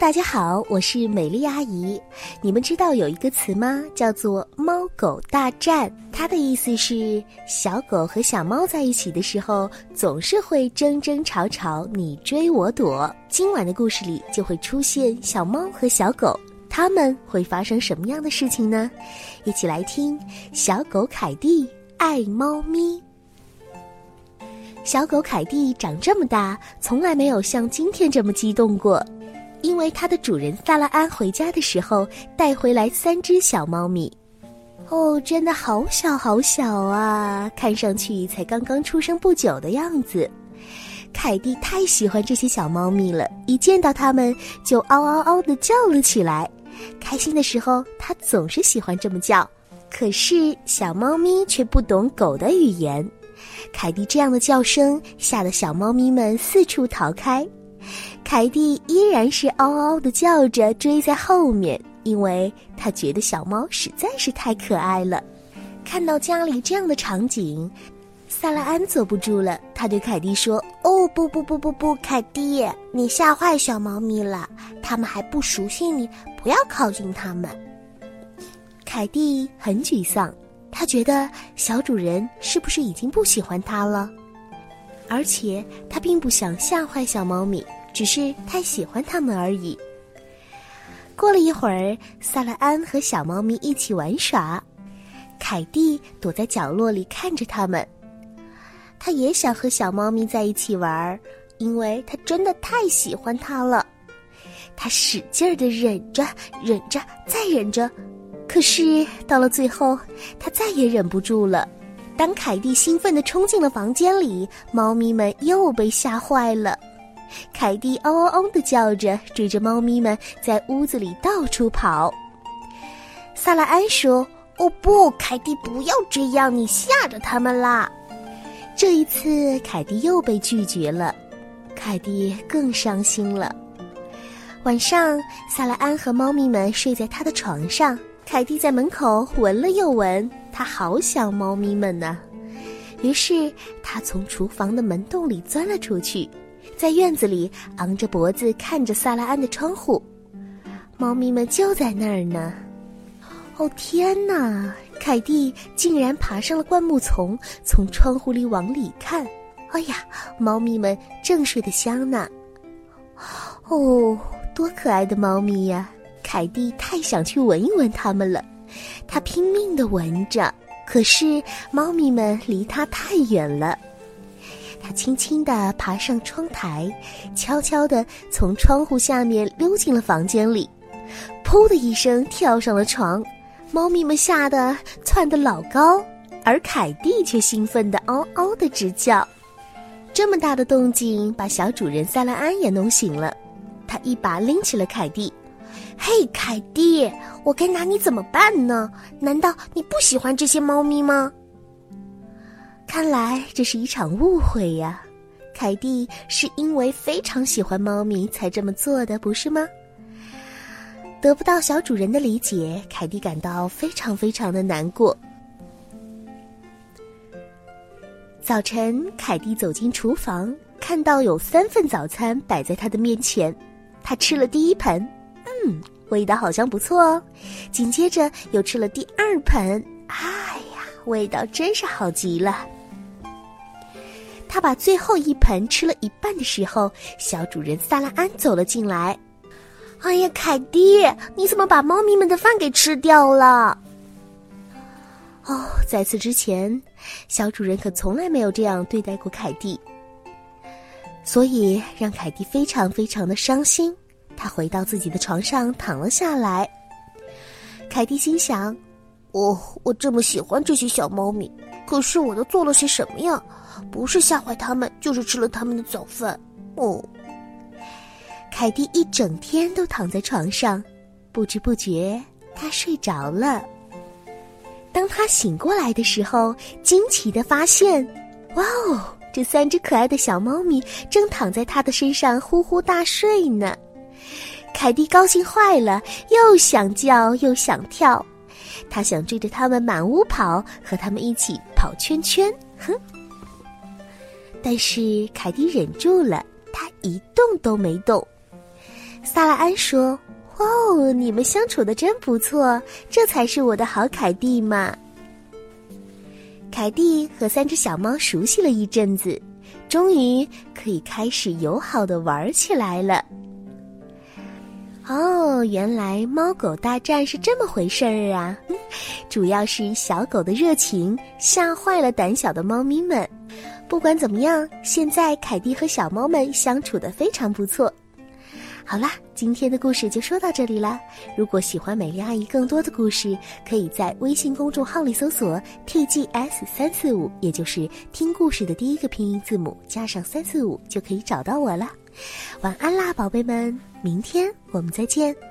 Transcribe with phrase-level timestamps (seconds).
[0.00, 2.00] 大家好，我是美丽阿姨。
[2.40, 3.82] 你们知道有一个词吗？
[3.94, 5.94] 叫做“猫狗大战”。
[6.10, 13.14] 它的意思是，小狗和小猫在一起的时候，总是会争争吵吵，你追我躲。
[13.28, 16.34] 今晚的故事里就会出现小猫和小狗，
[16.70, 18.90] 它们会发生什么样的事情呢？
[19.44, 20.18] 一起来听
[20.50, 22.98] 小狗凯蒂爱猫咪。
[24.82, 29.04] 小狗凯蒂长这么大，从来没有像今天这么激动过。
[29.62, 32.06] 因为它的主人萨拉安回家的时候
[32.36, 34.10] 带回来三只小猫咪，
[34.88, 37.50] 哦，真的好小好小啊！
[37.56, 40.28] 看上去才刚刚出生不久的样子。
[41.12, 44.34] 凯蒂太喜欢这些小猫咪了，一见到它们
[44.64, 46.48] 就嗷嗷嗷的叫了起来。
[47.00, 49.48] 开心的时候，它总是喜欢这么叫。
[49.90, 53.04] 可是小猫咪却不懂狗的语言，
[53.72, 57.46] 凯蒂这样的叫声吓得小猫咪们四处逃开。
[58.30, 65.20] 凯蒂依然是嗷嗷的叫着追在后面，因为他觉得小猫实在是太可爱了。
[65.84, 67.68] 看到家里这样的场景，
[68.28, 74.48] 萨拉安坐不住了，他对凯蒂说：“哦，不不不不不，凯蒂，你吓坏小猫咪了，
[74.80, 76.08] 它们还不熟悉你，
[76.40, 77.50] 不要靠近它们。”
[78.86, 80.32] 凯蒂很沮丧，
[80.70, 84.08] 他觉得小主人是不是已经不喜欢他了？
[85.08, 89.78] 而且他并不想吓坏小猫咪，只是太喜欢它们而已。
[91.16, 94.62] 过了一会儿，萨拉安和小猫咪一起玩耍，
[95.38, 97.86] 凯蒂躲在角落里看着他们。
[98.98, 101.18] 他也想和小猫咪在一起玩，
[101.58, 103.84] 因为他真的太喜欢它了。
[104.76, 106.26] 他使劲儿的忍着，
[106.64, 107.90] 忍着，再忍着，
[108.48, 109.98] 可是到了最后，
[110.38, 111.68] 他再也忍不住了。
[112.16, 116.78] 当凯蒂兴奋地冲进了房间里，猫咪们又被吓坏了。
[117.52, 122.12] 凯蒂嗷嗷嗷地叫着，追着猫咪们在屋子里到处跑。
[123.34, 124.26] 萨拉安说
[124.58, 127.90] ：“哦不，凯蒂不要这样，你吓着他们啦。”
[128.76, 131.14] 这一次，凯蒂又被拒绝了，
[131.74, 133.54] 凯蒂更伤心了。
[134.64, 135.18] 晚上，
[135.48, 140.30] 萨拉安和猫咪们睡在他的床上，凯蒂在门口闻了又闻。
[140.52, 142.18] 他好想猫咪们呢，
[143.02, 143.50] 于是
[143.82, 146.28] 他从厨房的门洞里钻了出去，
[146.76, 150.02] 在院子里昂着脖子看着萨拉安的窗户，
[150.96, 152.52] 猫咪们就在那儿呢。
[153.56, 154.72] 哦天哪！
[154.98, 159.26] 凯蒂竟然爬上了灌木丛，从窗户里往里看。
[159.70, 159.96] 哎呀，
[160.38, 162.26] 猫咪们正睡得香呢。
[163.68, 164.18] 哦，
[164.54, 165.90] 多可爱的猫咪呀！
[166.22, 168.44] 凯蒂太想去闻一闻它们了。
[169.06, 170.54] 他拼命地闻着，
[170.86, 173.76] 可是猫咪们离它太远了。
[174.82, 176.90] 他轻轻地爬上窗台，
[177.34, 180.68] 悄悄地从窗户下面溜进了房间里，
[181.44, 183.22] 噗的一声跳上了床。
[183.72, 186.04] 猫咪们吓得窜得老高，
[186.44, 189.26] 而凯蒂却兴奋地嗷嗷地直叫。
[190.12, 193.32] 这么大的动静把小主人塞拉安也弄醒了，
[193.86, 195.32] 他一把拎起了凯蒂。
[195.96, 197.08] 嘿，凯蒂，
[197.44, 198.90] 我该拿你怎么办呢？
[199.20, 201.30] 难道你不喜欢这些猫咪吗？
[202.90, 205.00] 看来这是一场误会呀。
[205.54, 209.64] 凯蒂是因为非常喜欢猫咪才这么做的，不是吗？
[211.22, 215.16] 得不到小主人的理解，凯蒂感到非常非常的难过。
[218.42, 223.54] 早晨，凯蒂走进厨房，看到有三份早餐摆在他的面前，
[224.02, 225.00] 他吃了第一盆。
[225.64, 227.22] 嗯，味道好像不错哦。
[227.70, 232.66] 紧接着又吃了第二盆，哎呀，味道真是好极了。
[234.52, 239.16] 他把最后一盆吃了一半的时候，小主人萨拉安走了进来。
[240.00, 241.06] 哎呀，凯蒂，
[241.36, 243.78] 你怎么把猫咪们的饭给吃掉了？
[245.44, 246.82] 哦，在此之前，
[247.28, 249.78] 小主人可从来没有这样对待过凯蒂，
[251.22, 253.94] 所以让凯蒂非常非常的伤心。
[254.36, 256.68] 他回到自己的床上躺了下来。
[257.88, 258.76] 凯蒂心想
[259.30, 261.50] ：“哦，我这么喜欢这些小猫咪，
[261.90, 263.42] 可是我都做了些什么呀？
[263.90, 266.38] 不是吓坏它们，就是吃了它们的早饭。”
[266.76, 267.04] 哦，
[268.48, 270.80] 凯蒂一整天都躺在床上，
[271.32, 272.22] 不知不觉
[272.54, 273.60] 他睡着了。
[274.92, 276.54] 当他醒过来的时候，
[276.84, 278.06] 惊奇的发现
[278.54, 279.00] ：“哇哦，
[279.32, 283.76] 这三只可爱的小猫咪正躺在他的身上呼呼大睡呢。”
[284.72, 286.00] 凯蒂高兴坏了，
[286.30, 288.24] 又想叫又想跳，
[288.88, 292.52] 他想追着他们满屋跑，和他们一起跑圈圈。
[292.78, 292.94] 哼！
[294.62, 298.26] 但是凯蒂忍住了，他一动都没动。
[299.22, 300.18] 萨拉安说
[300.58, 304.96] ：“哦，你们相处的真不错，这才是我的好凯蒂嘛。”
[306.70, 309.40] 凯蒂和三只小猫熟悉了一阵子，
[309.88, 313.24] 终于可以开始友好的玩起来了。
[315.10, 318.56] 哦，原来猫狗大战是这么回事儿啊！
[319.28, 323.28] 主要是小狗的热情吓坏了胆小的猫咪们。
[323.88, 327.92] 不管怎么样，现在凯蒂和小猫们相处的非常不错。
[328.84, 331.00] 好啦，今天的故事就说到这里了。
[331.36, 333.36] 如果喜欢美丽阿姨更多的故事，
[333.68, 341.90] 可以在微信公众号里搜索 “tgs 三四五”，也就是听故事的第一个拼音字母加上三四五，就可以找到我了。
[342.62, 345.49] 晚安啦，宝贝们，明天我们再见。